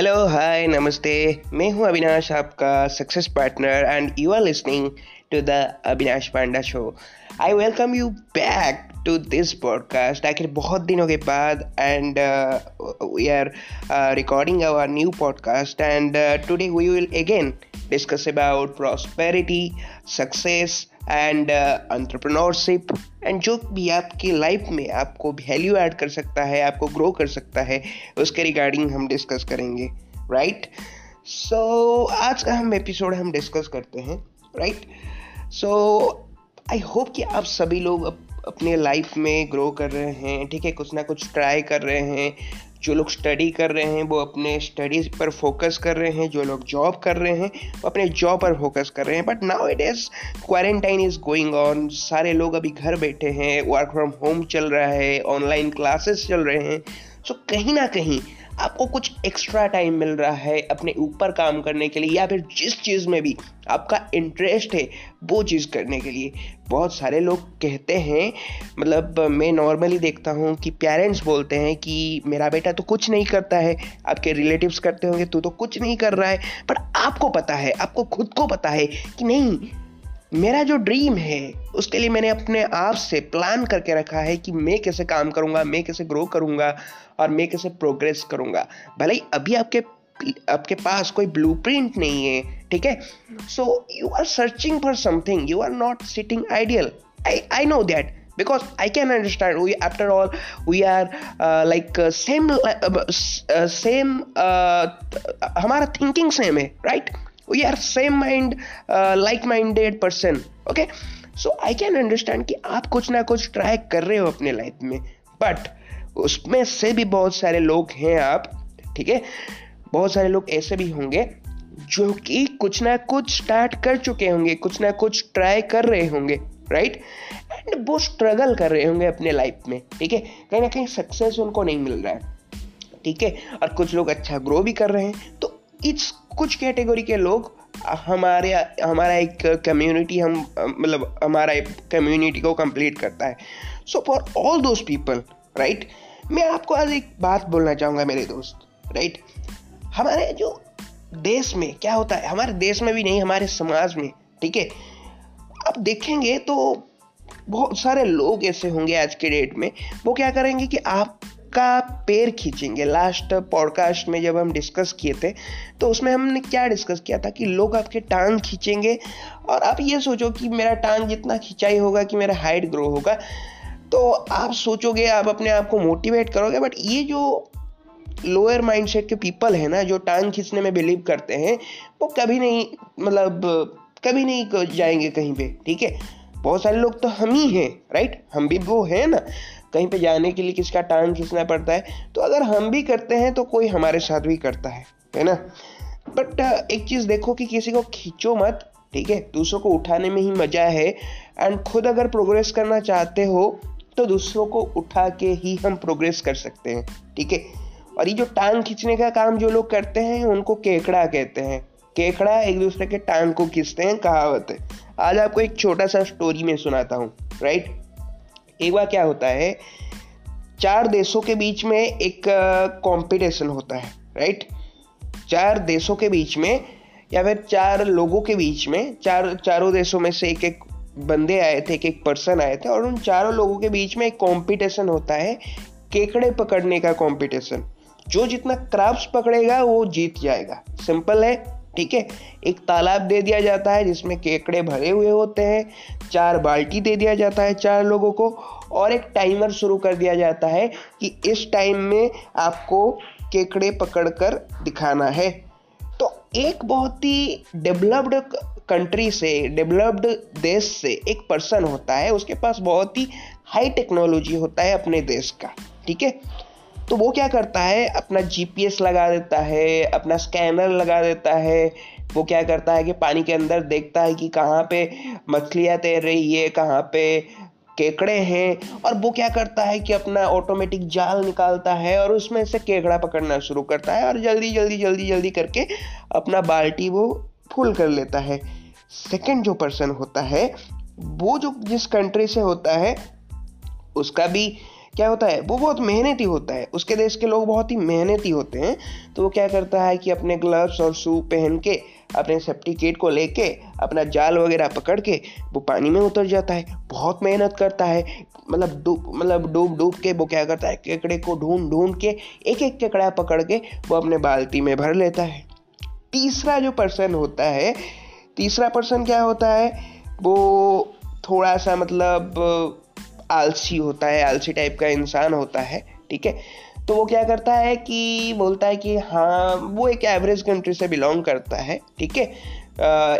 [0.00, 4.90] Hello hi नमस्ते मैं हूँ अविनाश, आपका success partner and you are listening
[5.30, 5.50] to the
[5.84, 6.96] Avinash Panda show
[7.40, 12.18] I welcome you back to this podcast आखिर बहुत दिनों के बाद and
[13.14, 13.52] we are
[14.14, 16.16] recording our new podcast and
[16.48, 17.58] today we will again
[17.90, 19.72] discuss about prosperity
[20.06, 22.86] success and entrepreneurship
[23.24, 27.26] and जो भी आपकी life में आपको वैल्यू ऐड कर सकता है आपको ग्रो कर
[27.26, 27.82] सकता है
[28.18, 29.90] उसके रिगार्डिंग हम डिस्कस करेंगे
[30.32, 30.80] राइट right?
[31.26, 31.56] सो
[32.06, 34.16] so, आज का हम एपिसोड हम डिस्कस करते हैं
[34.58, 34.86] राइट
[35.52, 35.70] सो
[36.70, 38.06] आई होप कि आप सभी लोग
[38.46, 42.00] अपने लाइफ में ग्रो कर रहे हैं ठीक है कुछ ना कुछ ट्राई कर रहे
[42.00, 42.36] हैं
[42.82, 46.44] जो लोग स्टडी कर रहे हैं वो अपने स्टडीज़ पर फोकस कर रहे हैं जो
[46.44, 49.68] लोग जॉब कर रहे हैं वो अपने जॉब पर फोकस कर रहे हैं। But now
[49.68, 50.08] it is
[50.46, 54.86] quarantine is going on सारे लोग अभी घर बैठे हैं वर्क फ्रॉम होम चल रहा
[54.86, 58.20] है ऑनलाइन क्लासेस चल रहे हैं। सो so, कहीं ना कहीं
[58.60, 62.44] आपको कुछ एक्स्ट्रा टाइम मिल रहा है अपने ऊपर काम करने के लिए या फिर
[62.56, 63.36] जिस चीज़ में भी
[63.70, 64.88] आपका इंटरेस्ट है,
[65.24, 66.32] वो चीज़ करने के लिए।
[66.68, 68.32] बहुत सारे लोग कहते हैं
[68.78, 73.24] मतलब मैं नॉर्मली देखता हूँ कि पेरेंट्स बोलते हैं कि मेरा बेटा तो कुछ नहीं
[73.24, 73.76] करता है,
[74.08, 77.72] आपके रिलेटिव्स करते होंगे, तू तो कुछ नहीं कर रहा है। पर आपको पता है,
[77.72, 79.58] आपको खुद को पता है कि नहीं
[80.34, 84.52] मेरा जो ड्रीम है उसके लिए मैंने अपने आप से प्लान करके रखा है कि
[84.52, 86.78] मैं कैसे काम करूँगा मैं कैसे ग्रो करूँगा
[87.18, 88.66] और मैं कैसे प्रोग्रेस करूँगा।
[88.98, 89.82] भले ही अभी आपके
[90.48, 93.00] आपके पास कोई ब्लूप्रिंट नहीं है ठीक है?
[93.48, 96.90] So you are searching for something you are not sitting ideal
[97.26, 99.62] I I know that understand.
[99.62, 100.30] We after all
[100.66, 104.22] we are uh, like uh, same uh, same
[105.58, 107.10] हमारा थिंकिंग सेम है right
[107.52, 108.54] we are same mind
[108.90, 110.86] like minded person okay
[111.36, 114.82] so I can understand कि आप कुछ ना कुछ try कर रहे हो अपने लाइफ
[114.82, 114.98] में
[115.42, 115.68] बट
[116.16, 118.50] उसमें से भी बहुत सारे लोग हैं आप,
[118.96, 119.20] ठीक है?
[119.92, 121.28] बहुत सारे लोग ऐसे भी होंगे
[121.90, 126.06] जो कि कुछ ना कुछ स्टार्ट कर चुके होंगे, कुछ ना कुछ ट्राई कर रहे
[126.06, 126.38] होंगे
[126.72, 127.00] राइट
[127.52, 130.18] एंड वो स्ट्रगल कर रहे होंगे अपने लाइफ में, ठीक है?
[130.50, 132.20] कहीं ना कहीं सक्सेस उनको नहीं मिल रहा है,
[133.04, 133.34] ठीक है?
[133.62, 135.49] और कुछ लोग अच्छा ग्रो भी कर रहे हैं तो
[135.84, 137.52] इस कुछ कैटेगरी के लोग,
[137.86, 138.52] हमारे,
[138.84, 140.46] हमारा एक कम्युनिटी हम
[140.78, 143.36] मतलब हमारा एक कम्युनिटी को कंप्लीट करता है
[143.86, 145.22] so for all those people
[145.58, 145.88] right
[146.30, 148.58] मैं आपको आज एक बात बोलना चाहूँगा मेरे दोस्त
[148.96, 149.86] राइट right?
[149.86, 150.62] हमारे जो
[151.14, 154.10] देश में क्या होता है, हमारे देश में भी नहीं, हमारे समाज में,
[154.42, 154.68] ठीक है
[155.66, 156.86] आप देखेंगे तो
[157.48, 159.70] बहुत सारे लोग ऐसे होंगे आज के डेट में,
[160.06, 160.76] वो क्या करेंगे कि
[161.50, 165.30] आपका पैर खींचेंगे। लास्ट पॉडकास्ट में जब हम डिस्कस किए थे
[165.80, 168.98] तो उसमें हमने क्या डिस्कस किया था कि लोग आपके टांग खींचेंगे
[169.48, 173.14] और आप ये सोचो कि मेरा टांग जितना खिंचाई होगा कि मेरा हाइट ग्रो होगा
[173.92, 177.50] तो आप सोचोगे, आप अपने आप को मोटिवेट करोगे बट ये जो
[178.24, 181.58] लोअर माइंडसेट के पीपल है ना, जो टांग खींचने में बिलीव करते हैं,
[182.02, 182.66] वो कभी नहीं
[183.00, 183.40] मतलब
[184.04, 185.98] कभी नहीं जाएँगे कहीं पे, ठीक है?
[186.36, 189.20] बहुत सारे लोग तो हम ही हैं राइट हम भी वो हैं ना।
[189.72, 193.14] कहीं पे जाने के लिए किसका टांग खींचना पड़ता है तो अगर हम भी करते
[193.14, 194.84] हैं तो कोई हमारे साथ भी करता है
[195.16, 195.34] है ना?
[196.10, 199.18] बट एक चीज़ देखो कि किसी को खींचो मत, ठीक है?
[199.34, 203.60] दूसरों को उठाने में ही मज़ा है एंड खुद अगर प्रोग्रेस करना चाहते हो
[203.96, 206.86] तो दूसरों को उठा के ही हम प्रोग्रेस कर सकते हैं,
[207.16, 207.42] ठीक है?
[207.98, 211.60] और ये जो टांग खींचने का काम जो लोग करते हैं, उनको केकड़ा कहते हैं।
[211.96, 214.56] केकड़ा एक दूसरे के टांग को खींचते हैं, कहावत है।
[215.00, 217.79] आज आपको एक छोटा सा स्टोरी में सुनाता हूँ राइट
[218.62, 219.58] एक बार क्या होता है?
[220.60, 222.22] चार देशों के बीच में एक
[222.84, 224.48] कंपटीशन होता है राइट
[225.28, 226.64] चार देशों के बीच में
[227.12, 230.64] या फिर चार लोगों के बीच में, चार, चारों देशों में से एक एक
[230.98, 234.06] बंदे आए थे, एक एक पर्सन आए थे और उन चारों लोगों के बीच में
[234.06, 235.34] एक कंपटीशन होता है,
[235.92, 237.64] केकड़े पकड़ने का कंपटीशन
[238.08, 242.06] जो जितना क्राफ्ट पकड़ेगा, वो जीत जाएगा। सिंपल है। ठीक है?
[242.46, 245.70] एक तालाब दे दिया जाता है जिसमें केकड़े भरे हुए होते हैं,
[246.10, 248.28] चार बाल्टी दे दिया जाता है चार लोगों को,
[248.72, 250.66] और एक टाइमर शुरू कर दिया जाता है
[251.00, 252.90] कि इस टाइम में आपको
[253.32, 255.30] केकड़े पकड़कर दिखाना है।
[256.00, 258.14] तो एक बहुत ही डेवलप्ड
[258.68, 260.06] कंट्री से, डेवलप्ड
[260.40, 263.08] देश से एक पर्सन होता है, उसके पास बहुत ही
[263.46, 265.48] हाई टेक्नोलॉजी होता है अपने देश का,
[265.86, 266.10] ठीक है?
[266.90, 267.88] तो वो क्या करता है?
[267.88, 271.74] अपना जीपीएस लगा देता है, अपना स्कैनर लगा देता है।
[272.14, 274.90] वो क्या करता है कि पानी के अंदर देखता है कि कहाँ पे
[275.30, 277.20] मछलियाँ तैर रही है, कहाँ पे
[277.78, 282.44] केकड़े हैं। और वो क्या करता है कि अपना ऑटोमेटिक जाल निकालता है और उसमें
[282.44, 285.66] से केकड़ा पकड़ना शुरू करता है और जल्दी जल्दी जल्दी जल्दी करके
[286.14, 288.40] अपना बाल्टी वो फुल कर लेता है।
[288.90, 290.54] सेकंड जो पर्सन होता है,
[290.98, 292.96] वो जो जिस कंट्री से होता है,
[293.96, 294.58] उसका भी
[294.96, 295.40] क्या होता है?
[295.40, 298.76] वो बहुत मेहनती होता है। उसके देश के लोग बहुत ही मेहनती होते हैं।
[299.16, 301.82] तो वो क्या करता है कि अपने ग्लव्स और शू पहन के,
[302.16, 305.20] अपने सेफ्टी किट को लेके, अपना जाल वगैरह पकड़ के,
[305.52, 309.94] वो पानी में उतर जाता है। बहुत मेहनत करता है। मतलब डूब मतलब डूब डूब
[309.94, 310.76] के वो क्या करता है?
[310.76, 312.16] केकड़े को ढूंढ ढूंढ के
[312.46, 313.56] एक एक केकड़ा पकड़ के,
[313.88, 315.44] वो अपने बाल्टी में भर लेता है।
[316.12, 317.74] तीसरा जो पर्सन होता है,
[318.36, 319.80] तीसरा पर्सन क्या होता है?
[320.22, 320.94] वो
[321.30, 322.34] थोड़ा सा मतलब
[323.30, 326.38] आलसी होता है, आलसी टाइप का इंसान होता है, ठीक है?
[326.88, 330.88] तो वो क्या करता है कि बोलता है कि हाँ वो एक एवरेज कंट्री से
[330.88, 332.24] बिलोंग करता है, ठीक है?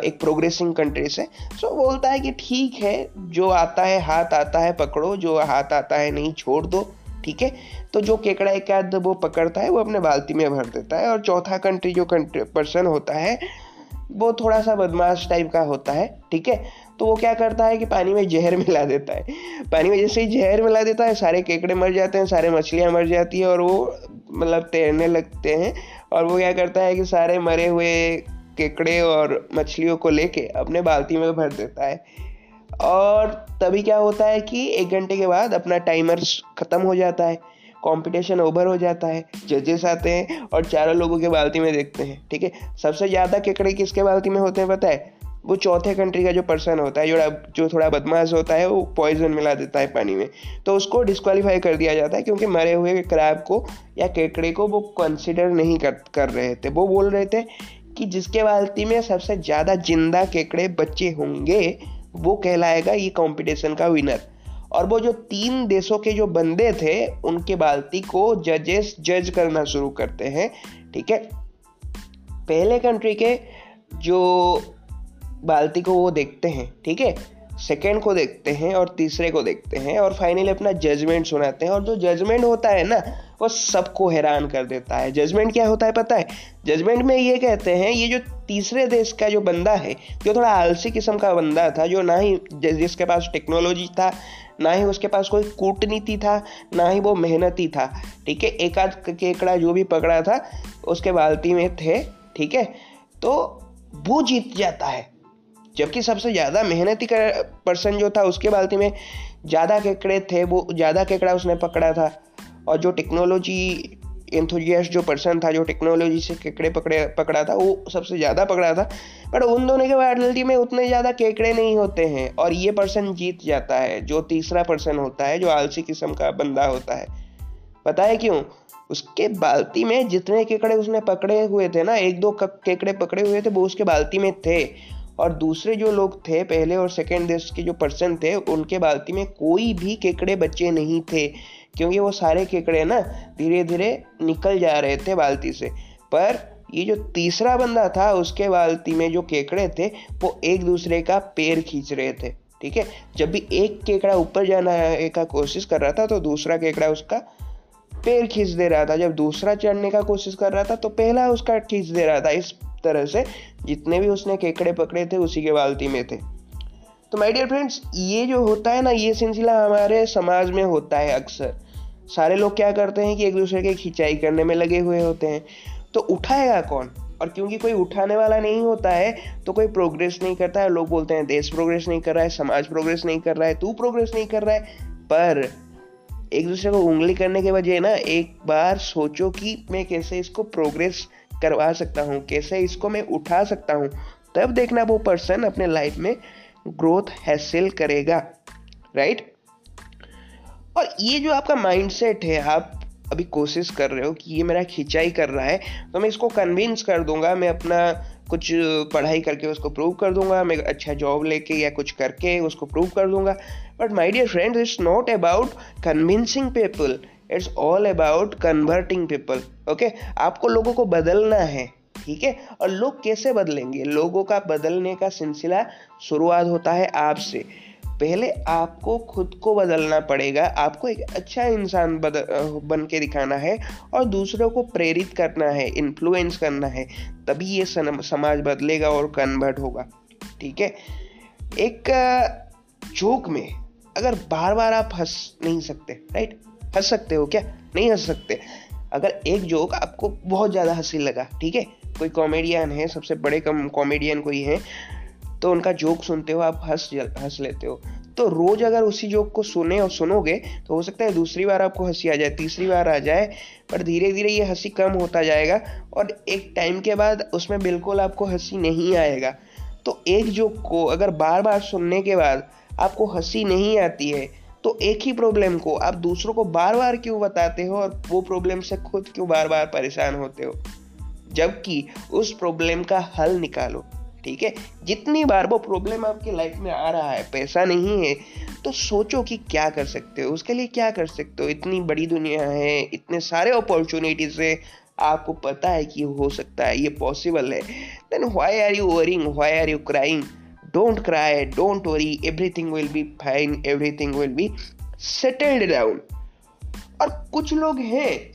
[0.05, 1.27] एक प्रोग्रेसिंग कंट्री से।
[1.61, 5.73] सो बोलता है कि ठीक है, जो आता है, हाथ आता है, पकड़ो, जो हाथ
[5.73, 6.93] आता है, नहीं, छोड़ दो,
[7.25, 7.53] ठीक है?
[7.93, 11.09] तो जो केकड़ा एक आध वो पकड़ता है, वो अपने बाल्टी में भर देता है
[11.09, 13.39] और चौथा कंट्री जो कंट्री पर्सन होता है
[14.13, 16.65] वो थोड़ा सा बदमाश टाइप का होता है, ठीक है?
[16.99, 19.27] तो वो क्या करता है कि पानी में जहर मिला देता है।
[19.73, 22.93] पानी में जैसे ही जहर मिला देता है, सारे केकड़े मर जाते हैं, सारे मछलियाँ
[22.93, 23.97] मर जाती है और वो
[24.33, 25.75] मतलब तैरने लगते हैं
[26.13, 28.17] और वो क्या करता है कि सारे मरे हुए
[28.57, 32.05] केकड़े और मछलियों को लेके अपने बाल्टी में भर देता है।
[32.83, 33.27] और
[33.63, 36.21] तभी क्या होता है कि एक घंटे के बाद अपना टाइमर
[36.59, 41.19] ख़त्म हो जाता है। कंपटीशन ओवर हो जाता है। जजेस आते हैं और चारों लोगों
[41.19, 42.53] के बाल्टी में देखते हैं, ठीक है?
[42.83, 45.19] सबसे ज़्यादा केकड़े किसके बाल्टी में होते हैं पता है?
[45.47, 47.17] वो चौथे कंट्री का जो पर्सन होता है, जो
[47.57, 50.29] जो थोड़ा बदमाश होता है, वो पॉइजन मिला देता है पानी में।
[50.67, 53.65] तो उसको डिस्कालीफाई कर दिया जाता है क्योंकि मरे हुए क्रैब को
[53.99, 57.43] या केकड़े को वो कंसिडर नहीं कर कर रहे थे। वो बोल रहे थे
[57.99, 61.79] कि जिसके बाल्टी में सबसे ज़्यादा ज़िंदा केकड़े बच्चे होंगे,
[62.15, 64.21] वो कहलाएगा ये कंपटीशन का विनर
[64.73, 69.65] और वो जो तीन देशों के जो बंदे थे, उनके बाल्टी को जजेस जज करना
[69.65, 70.51] शुरू करते हैं,
[70.95, 71.29] ठीक है?
[72.35, 73.41] पहले कंट्री के
[73.95, 74.55] जो
[75.45, 77.41] बाल्टी को वो देखते हैं, ठीक है?
[77.69, 81.73] सेकेंड को देखते हैं और तीसरे को देखते हैं और फाइनली अपना जजमेंट सुनाते हैं
[81.73, 83.03] और जो जजमेंट होता है ना,
[83.43, 86.29] वो सबको हैरान कर देता है। जजमेंट क्या होता है पता है?
[86.67, 89.95] जजमेंट में ये कहते हैं, ये जो तीसरे देश का जो बंदा है,
[90.25, 94.11] जो थोड़ा आलसी किस्म का बंदा था, जो ना ही जिसके पास टेक्नोलॉजी था,
[94.61, 96.37] ना ही उसके पास कोई कूटनीति था,
[96.75, 97.87] ना ही वो मेहनती था,
[98.27, 98.51] ठीक है?
[98.51, 100.41] एक आध केकड़ा जो भी पकड़ा था,
[100.85, 102.03] उसके बाल्टी में थे,
[102.37, 102.65] ठीक है?
[103.23, 103.33] तो
[104.07, 105.09] वो जीत जाता है।
[105.77, 108.93] जबकि सबसे ज़्यादा मेहनती पर्सन जो था, उसके बाल्टी में
[109.47, 112.11] ज़्यादा केकड़े थे, वो ज़्यादा केकड़ा उसने पकड़ा था।
[112.69, 113.97] और जो टेक्नोलॉजी
[114.35, 118.73] एंथुजियास्ट जो पर्सन था, जो टेक्नोलॉजी से केकड़े पकड़े, पकड़ा था, वो सबसे ज़्यादा पकड़ा
[118.75, 118.89] था।
[119.33, 123.15] पर उन दोनों के बाल्टी में उतने ज़्यादा केकड़े नहीं होते हैं, और ये पर्सन
[123.15, 127.07] जीत जाता है, जो तीसरा पर्सन होता है, जो आलसी किस्म का बंदा होता है।
[127.85, 128.43] पता है क्यों?
[128.91, 133.43] उसके बाल्टी में जितने केकड़े उसने पकड़े हुए थे ना, एक दो केकड़े पकड़े हुए
[133.43, 134.65] थे, वो उसके बाल्टी में थे।
[135.21, 139.13] और दूसरे जो लोग थे पहले और सेकेंड देश के जो पर्सन थे, उनके बाल्टी
[139.13, 141.27] में कोई भी केकड़े बच्चे नहीं थे,
[141.77, 143.01] क्योंकि वो सारे केकड़े ना
[143.39, 143.91] धीरे धीरे
[144.23, 145.71] निकल जा रहे थे बाल्टी से।
[146.13, 146.39] पर
[146.75, 149.87] ये जो तीसरा बंदा था, उसके बाल्टी में जो केकड़े थे,
[150.23, 152.31] वो एक दूसरे का पैर खींच रहे थे,
[152.63, 152.87] ठीक है?
[153.17, 154.73] जब भी एक केकड़ा ऊपर जाना
[155.09, 157.19] का कोशिश कर रहा था तो दूसरा केकड़ा उसका
[157.93, 161.29] पैर खींच दे रहा था। जब दूसरा चढ़ने का कोशिश कर रहा था तो पहला
[161.29, 162.53] उसका खींच दे रहा था। इस
[162.85, 163.25] तरह से
[163.65, 166.17] जितने भी उसने केकड़े पकड़े थे, उसी के बाल्टी में थे।
[167.13, 170.99] तो माय डियर फ्रेंड्स ये जो होता है ना, ये सिलसिला हमारे समाज में होता
[170.99, 171.55] है अक्सर।
[172.07, 175.27] सारे लोग क्या करते हैं कि एक दूसरे की खिंचाई करने में लगे हुए होते
[175.27, 175.45] हैं।
[175.95, 176.91] तो उठाएगा कौन?
[177.23, 180.89] और क्योंकि कोई उठाने वाला नहीं होता है तो कोई प्रोग्रेस नहीं करता है। लोग
[180.89, 183.73] बोलते हैं, देश प्रोग्रेस नहीं कर रहा है, समाज प्रोग्रेस नहीं कर रहा है, तू
[183.73, 185.53] प्रोग्रेस नहीं कर रहा है। पर
[186.33, 190.43] एक दूसरे को उंगली करने के बजाय ना, एक बार सोचो कि मैं कैसे इसको
[190.43, 191.07] प्रोग्रेस
[191.43, 193.89] करवा सकता हूँ, कैसे इसको मैं उठा सकता हूँ,
[194.35, 196.15] तब देखना वो पर्सन अपने लाइफ में
[196.69, 198.19] ग्रोथ हासिल करेगा
[198.97, 199.27] राइट
[200.77, 202.73] और ये जो आपका माइंडसेट है, आप
[203.13, 206.29] अभी कोशिश कर रहे हो कि ये मेरा खिंचाई कर रहा है तो मैं इसको
[206.29, 207.91] कन्विंस कर दूँगा, मैं अपना
[208.31, 208.51] कुछ
[208.93, 212.89] पढ़ाई करके उसको प्रूव कर दूँगा, मैं अच्छा जॉब लेके या कुछ करके उसको प्रूव
[212.97, 213.35] कर दूँगा
[213.81, 215.55] but my dear friends it's not about
[215.85, 216.99] convincing people
[217.31, 222.37] it's all about converting people okay आपको लोगों को बदलना है, ठीक है?
[222.61, 223.83] और लोग कैसे बदलेंगे?
[223.85, 225.65] लोगों का बदलने का सिलसिला
[226.03, 227.45] शुरुआत होता है आपसे।
[227.87, 233.57] पहले आपको खुद को बदलना पड़ेगा, आपको एक अच्छा इंसान बदल बन के दिखाना है
[233.95, 236.87] और दूसरों को प्रेरित करना है इन्फ्लुएंस करना है,
[237.29, 239.87] तभी ये समाज बदलेगा और कन्वर्ट होगा,
[240.41, 240.75] ठीक है?
[241.59, 241.91] एक
[242.95, 243.49] जोक में
[243.97, 246.39] अगर बार बार आप हंस नहीं सकते राइट
[246.77, 247.43] हंस सकते हो क्या?
[247.75, 248.39] नहीं हंस सकते।
[248.93, 251.63] अगर एक जोक आपको बहुत ज़्यादा हँसी लगा, ठीक है?
[251.99, 254.59] कोई कॉमेडियन है, सबसे बड़े कम कॉमेडियन कोई है
[255.43, 257.81] तो उनका जोक सुनते हो, आप हंस हंस लेते हो।
[258.17, 260.35] तो रोज अगर उसी जोक को सुने और सुनोगे
[260.69, 263.31] तो हो सकता है दूसरी बार आपको हँसी आ जाए, तीसरी बार आ जाए,
[263.71, 265.61] पर धीरे धीरे ये हँसी कम होता जाएगा
[265.93, 269.35] और एक टाइम के बाद उसमें बिल्कुल आपको हँसी नहीं आएगा।
[269.85, 272.49] तो एक जोक को अगर बार बार सुनने के बाद
[272.81, 274.29] आपको हँसी नहीं आती है
[274.65, 278.21] तो एक ही प्रॉब्लम को आप दूसरों को बार बार क्यों बताते हो और वो
[278.21, 280.53] प्रॉब्लम से खुद क्यों बार बार परेशान होते हो?
[281.33, 283.85] जबकि उस प्रॉब्लम का हल निकालो,
[284.25, 284.53] ठीक है?
[284.85, 288.15] जितनी बार वो प्रॉब्लम आपकी लाइफ में आ रहा है, पैसा नहीं है
[288.65, 290.31] तो सोचो कि क्या कर सकते हो?
[290.31, 291.49] उसके लिए क्या कर सकते हो?
[291.49, 294.59] इतनी बड़ी दुनिया है, इतने सारे अपॉर्चुनिटीज़ है,
[295.01, 297.61] आपको पता है कि हो सकता है, ये पॉसिबल है।
[298.11, 300.23] Then why are you worrying why are you crying
[300.75, 304.51] don't cry don't worry everything will be fine everything will be
[304.99, 306.01] settled down
[307.03, 308.31] और कुछ लोग हैं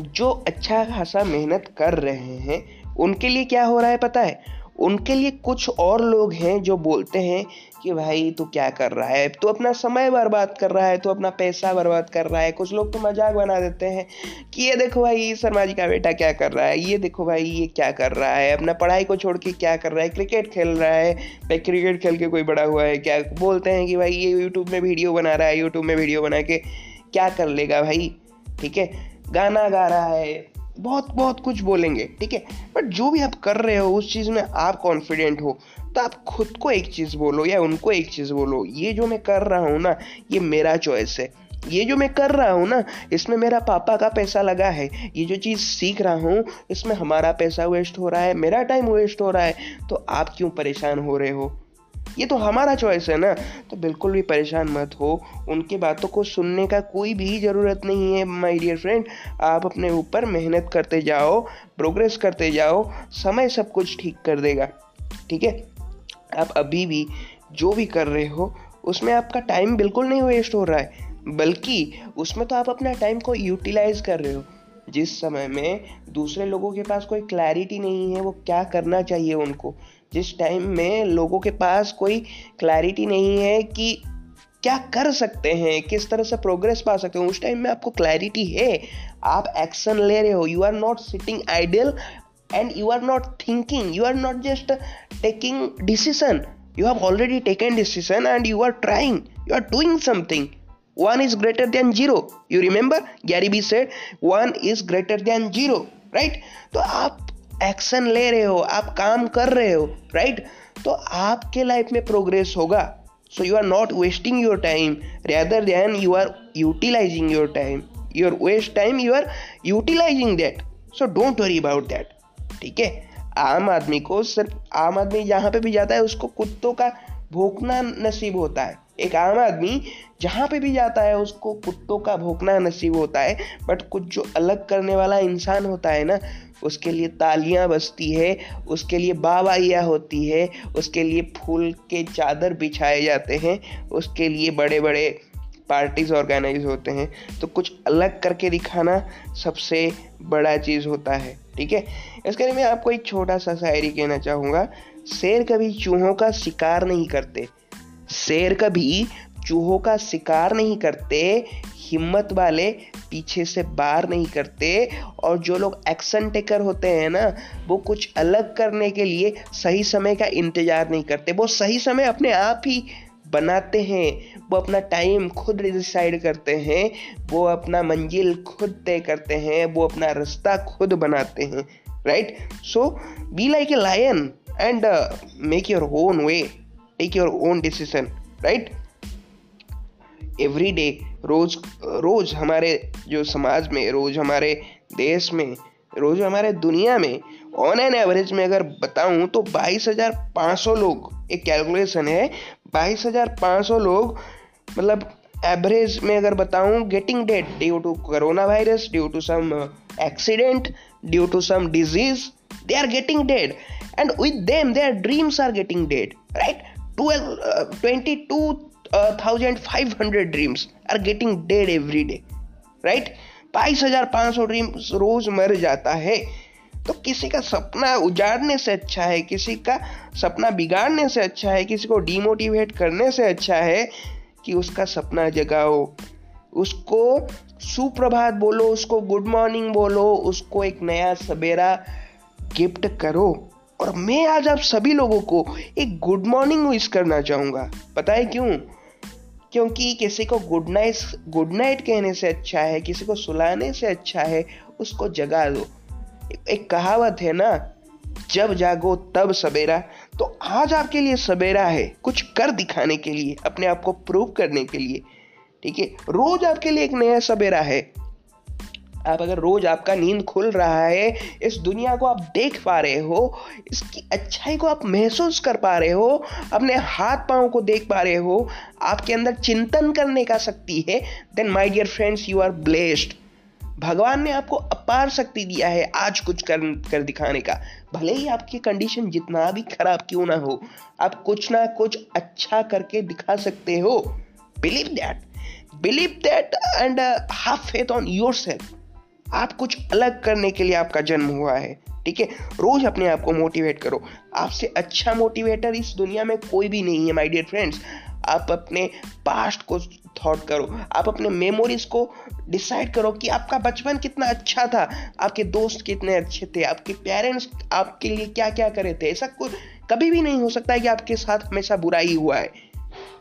[0.00, 4.42] जो अच्छा खासा मेहनत कर रहे हैं, उनके लिए क्या हो रहा है पता है?
[4.78, 7.44] उनके लिए कुछ और लोग हैं जो बोलते हैं
[7.84, 9.28] कि भाई तू क्या कर रहा है?
[9.28, 12.72] तू अपना समय बर्बाद कर रहा है, तू अपना पैसा बर्बाद कर रहा है। कुछ
[12.72, 14.06] लोग तो मज़ाक बना देते हैं
[14.54, 16.78] कि ये देखो भाई, शर्मा जी का बेटा क्या कर रहा है?
[16.80, 18.56] ये देखो भाई, ये क्या कर रहा है?
[18.56, 20.08] अपना पढ़ाई को छोड़ के क्या कर रहा है?
[20.08, 23.18] क्रिकेट खेल रहा है। भाई, क्रिकेट खेल के कोई बड़ा हुआ है क्या?
[23.38, 26.40] बोलते हैं कि भाई, ये यूट्यूब में वीडियो बना रहा है यूट्यूब में वीडियो बना
[26.40, 26.58] के
[27.12, 28.14] क्या कर लेगा भाई?
[28.60, 28.90] ठीक है?
[29.30, 32.42] गाना गा रहा है। बहुत बहुत कुछ बोलेंगे, ठीक है?
[32.76, 35.58] बट जो भी आप कर रहे हो, उस चीज़ में आप कॉन्फिडेंट हो
[35.94, 39.18] तो आप खुद को एक चीज़ बोलो या उनको एक चीज़ बोलो, ये जो मैं
[39.18, 39.96] कर रहा हूँ ना,
[40.32, 41.32] ये मेरा चॉइस है।
[41.68, 45.24] ये जो मैं कर रहा हूँ ना, इसमें मेरा पापा का पैसा लगा है। ये
[45.24, 49.20] जो चीज़ सीख रहा हूँ, इसमें हमारा पैसा वेस्ट हो रहा है, मेरा टाइम वेस्ट
[49.20, 49.54] हो रहा है
[49.90, 51.52] तो आप क्यों परेशान हो रहे हो?
[52.18, 53.32] ये तो हमारा चॉइस है ना।
[53.70, 58.14] तो बिल्कुल भी परेशान मत हो। उनकी बातों को सुनने का कोई भी ज़रूरत नहीं
[58.14, 59.04] है माय डियर फ्रेंड
[59.40, 61.40] आप अपने ऊपर मेहनत करते जाओ
[61.76, 64.68] प्रोग्रेस करते जाओ, समय सब कुछ ठीक कर देगा।
[65.30, 65.66] ठीक है?
[66.38, 67.06] आप अभी भी
[67.52, 68.54] जो भी कर रहे हो,
[68.84, 70.92] उसमें आपका टाइम बिल्कुल नहीं वेस्ट हो रहा है।
[71.28, 74.44] बल्कि उसमें तो आप अपना टाइम को यूटिलाइज कर रहे हो।
[74.90, 75.80] जिस समय में
[76.10, 79.74] दूसरे लोगों के पास कोई क्लैरिटी नहीं है, वो क्या करना चाहिए उनको?
[80.14, 82.18] जिस टाइम में लोगों के पास कोई
[82.58, 83.92] क्लैरिटी नहीं है कि
[84.62, 87.90] क्या कर सकते हैं, किस तरह से प्रोग्रेस पा सकते हैं, उस टाइम में आपको
[87.90, 88.80] क्लैरिटी है।
[89.24, 91.92] आप एक्शन ले रहे हो। You are not sitting ideal
[92.54, 94.72] and you are not thinking you are not just
[95.22, 96.40] taking decision
[96.78, 100.46] you have already taken decision and you are trying you are doing something
[100.98, 102.16] one is greater than zero
[102.52, 103.90] you remember Gary Vee said
[104.24, 106.40] one is greater than zero right
[106.74, 107.26] तो आप
[107.64, 110.44] action ले रहे हो, आप काम कर रहे हो राइट
[110.84, 112.82] तो आपके लाइफ में प्रोग्रेस होगा।
[113.32, 117.82] So you are not wasting your time rather than you are utilising your time
[118.16, 119.30] your waste time you are
[119.66, 120.62] utilising that
[120.98, 122.08] so don't worry about that
[122.60, 123.08] ठीक है?
[123.38, 126.88] आम आदमी को सिर्फ़, आम आदमी जहाँ पे भी जाता है, उसको कुत्तों का
[127.32, 129.80] भोंकना नसीब होता है। एक आम आदमी
[130.20, 133.36] जहाँ पे भी जाता है, उसको कुत्तों का भोंकना नसीब होता है।
[133.68, 136.18] बट कुछ जो अलग करने वाला इंसान होता है ना
[136.62, 142.52] उसके लिए तालियाँ बजती है, उसके लिए बाबाइया होती है, उसके लिए फूल के चादर
[142.52, 145.20] बिछाए जाते हैं, उसके लिए बड़े बड़े
[145.68, 149.08] पार्टीज़ ऑर्गेनाइज होते हैं। तो कुछ अलग करके दिखाना
[149.44, 149.92] सबसे
[150.22, 151.84] बड़ा चीज़ होता है, ठीक है?
[152.26, 154.68] इसके लिए मैं आपको एक छोटा सा शायरी कहना चाहूँगा।
[155.20, 157.48] शेर कभी चूहों का शिकार नहीं करते।
[158.10, 159.06] शेर कभी
[159.46, 161.20] चूहों का शिकार नहीं करते,
[161.76, 162.70] हिम्मत वाले
[163.10, 167.26] पीछे से बार नहीं करते। और जो लोग एक्शन टेकर होते हैं ना,
[167.68, 172.04] वो कुछ अलग करने के लिए सही समय का इंतज़ार नहीं करते। वो सही समय
[172.04, 172.82] अपने आप ही
[173.32, 174.10] बनाते हैं।
[174.50, 176.90] वो अपना टाइम खुद डिसाइड करते हैं।
[177.30, 181.66] वो अपना मंजिल खुद तय करते हैं। वो अपना रास्ता खुद बनाते हैं।
[182.06, 182.88] Right so
[183.32, 184.86] be like a lion and
[185.50, 186.42] make your own way
[186.98, 188.08] take your own decision
[188.44, 188.70] right
[190.40, 190.88] every day
[191.24, 192.72] रोज रोज हमारे
[193.08, 194.52] जो समाज में, रोज हमारे
[194.96, 195.56] देश में,
[195.98, 197.20] रोज हमारे दुनिया में
[197.58, 202.26] ऑन एन एवरेज में अगर बताऊँ तो बाईस हज़ार पाँच सौ लोग, एक कैलकुलेशन है,
[202.74, 204.18] बाईस हज़ार पाँच सौ लोग
[204.78, 205.10] मतलब
[205.46, 209.52] एवरेज में अगर बताऊँ getting dead due to corona virus due to some
[210.02, 210.68] accident
[211.04, 212.28] due to some disease
[212.66, 213.54] they are getting dead
[213.98, 216.62] and with them their dreams are getting dead right
[216.96, 217.36] twelve
[217.80, 218.38] twenty two
[218.92, 222.20] thousand five hundred dreams are getting dead every day
[222.84, 223.14] right
[223.54, 226.16] बाईस हज़ार पाँच सौ dreams रोज मर जाता है।
[226.86, 229.78] तो किसी का सपना उजाड़ने से अच्छा है, किसी का
[230.14, 233.88] सपना बिगाड़ने से अच्छा है, किसी को डिमोटिवेट करने से अच्छा है
[234.44, 235.86] कि उसका सपना जगाओ।
[236.52, 237.28] उसको
[237.60, 241.74] सुप्रभात बोलो, उसको गुड मॉर्निंग बोलो, उसको एक नया सवेरा
[242.56, 243.50] गिफ्ट करो।
[243.80, 245.46] और मैं आज आप सभी लोगों को
[245.78, 248.56] एक गुड मॉर्निंग विश करना चाहूँगा। पता है क्यों?
[249.52, 250.96] क्योंकि किसी को गुड नाइट
[251.28, 254.46] गुड नाइट कहने से अच्छा है, किसी को सुलाने से अच्छा है,
[254.80, 255.66] उसको जगा दो।
[256.48, 257.72] एक कहावत है ना,
[258.30, 259.78] जब जागो तब सवेरा।
[260.18, 264.26] तो आज आपके लिए सवेरा है, कुछ कर दिखाने के लिए, अपने आप को प्रूव
[264.26, 265.02] करने के लिए।
[265.62, 265.86] ठीक है?
[265.86, 268.03] रोज आपके लिए एक नया सवेरा है।
[269.06, 271.08] आप अगर रोज आपका नींद खुल रहा है,
[271.42, 273.38] इस दुनिया को आप देख पा रहे हो,
[273.72, 278.00] इसकी अच्छाई को आप महसूस कर पा रहे हो, अपने हाथ पाँव को देख पा
[278.02, 278.48] रहे हो,
[278.82, 281.00] आपके अंदर चिंतन करने का शक्ति है
[281.36, 283.12] then my dear friends you are blessed
[283.80, 287.54] भगवान ने आपको अपार शक्ति दिया है आज कुछ कर कर दिखाने का।
[287.94, 290.60] भले ही आपकी कंडीशन जितना भी खराब क्यों ना हो,
[291.00, 293.98] आप कुछ ना कुछ अच्छा करके दिखा सकते हो।
[294.60, 295.22] Believe that
[295.82, 298.72] believe that and have faith on yourself
[299.34, 301.74] आप कुछ अलग करने के लिए आपका जन्म हुआ है,
[302.06, 302.26] ठीक है?
[302.42, 304.02] रोज अपने आप को मोटिवेट करो।
[304.36, 307.80] आपसे अच्छा मोटिवेटर इस दुनिया में कोई भी नहीं है माय डियर फ्रेंड्स
[308.28, 308.90] आप अपने
[309.26, 309.78] पास्ट को
[310.18, 312.14] थॉट करो। आप अपने मेमोरीज को
[312.48, 317.48] डिसाइड करो कि आपका बचपन कितना अच्छा था। आपके दोस्त कितने अच्छे थे। आपके पेरेंट्स
[317.72, 319.52] आपके लिए क्या क्या करे थे। ऐसा कुछ
[319.90, 322.52] कभी भी नहीं हो सकता है कि आपके साथ हमेशा बुराई हुआ है।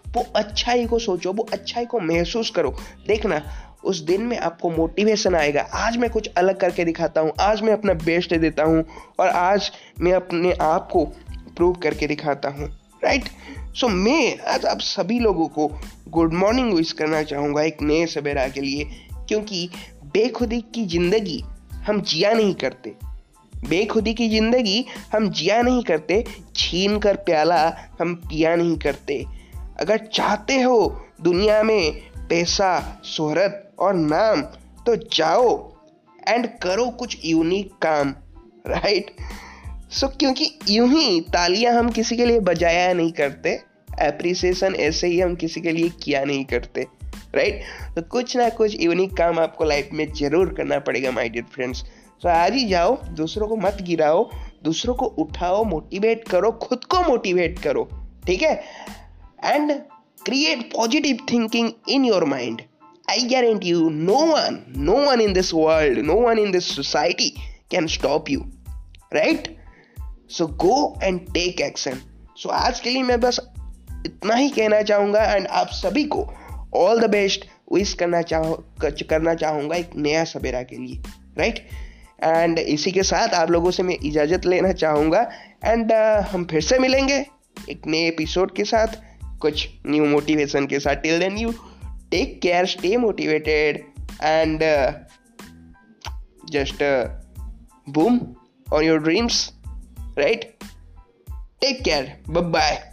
[0.10, 2.76] वो अच्छाई को सोचो, वो अच्छाई को महसूस करो।
[3.08, 3.42] देखना
[3.84, 7.74] उस दिन में आपको मोटिवेशन आएगा। आज मैं कुछ अलग करके दिखाता हूँ। आज मैं
[7.74, 8.84] अपना बेस्ट देता हूँ
[9.20, 9.72] और आज
[10.02, 11.06] मैं अपने आप को
[11.56, 12.70] प्रूव करके दिखाता हूँ।
[13.04, 13.30] राइट
[13.76, 15.68] सो मैं आज आप सभी लोगों को
[16.10, 18.84] गुड मॉर्निंग विश करना चाहूँगा एक नए सवेरा के लिए,
[19.28, 19.70] क्योंकि
[20.14, 21.44] बेखुदी की ज़िंदगी
[21.88, 22.96] हम जिया नहीं करते।
[23.54, 26.24] बेखुदी की ज़िंदगी हम जिया नहीं करते
[26.56, 27.62] छीन कर प्याला
[28.02, 29.24] हम पिया नहीं करते।
[29.80, 30.78] अगर चाहते हो
[31.22, 31.92] दुनिया में
[32.30, 34.42] पैसा, शोहरत और नाम
[34.86, 35.52] तो जाओ
[36.28, 38.16] एंड करो कुछ यूनिक काम
[38.68, 39.12] राइट
[39.92, 43.50] सो so, क्योंकि यूँ ही तालियाँ हम किसी के लिए बजाया नहीं करते
[44.02, 46.88] एप्रिसिएशन ऐसे ही हम किसी के लिए किया नहीं करते
[47.36, 47.64] राइट
[47.96, 51.84] तो कुछ ना कुछ यूनिक काम आपको लाइफ में ज़रूर करना पड़ेगा माय डियर फ्रेंड्स
[52.24, 54.30] तो आज ही जाओ दूसरों को मत गिराओ
[54.64, 57.90] दूसरों को उठाओ मोटिवेट करो खुद को मोटिवेट करो
[58.28, 58.54] ठीक है?
[59.46, 59.72] And
[60.26, 62.62] create positive thinking in your mind
[63.10, 67.30] I guarantee you no one no one in this world no one in this society
[67.72, 68.40] can stop you
[69.14, 69.58] right
[70.30, 71.98] so go and take action
[72.38, 73.40] so आज के लिए मैं बस
[74.06, 76.34] इतना ही कहना चाहूँगा and आप सभी को
[76.76, 81.02] ऑल द बेस्ट विश करना चाहो करना चाहूँगा एक नया सवेरा के लिए
[81.38, 81.70] राइट
[82.24, 85.32] एंड इसी के साथ आप लोगों से मैं इजाज़त लेना चाहूँगा
[85.66, 87.26] एंड uh, हम फिर से मिलेंगे
[87.70, 88.88] एक नए एपिसोड के साथ
[89.42, 90.96] कुछ न्यू मोटिवेशन के साथ.
[90.96, 91.54] Till then you
[92.14, 93.84] take care stay motivated
[94.22, 94.94] and uh,
[96.52, 97.10] just uh,
[97.88, 98.36] boom
[98.72, 99.54] on your dreams
[100.16, 100.54] right?
[101.62, 102.20] Take care.
[102.28, 102.93] Bye bye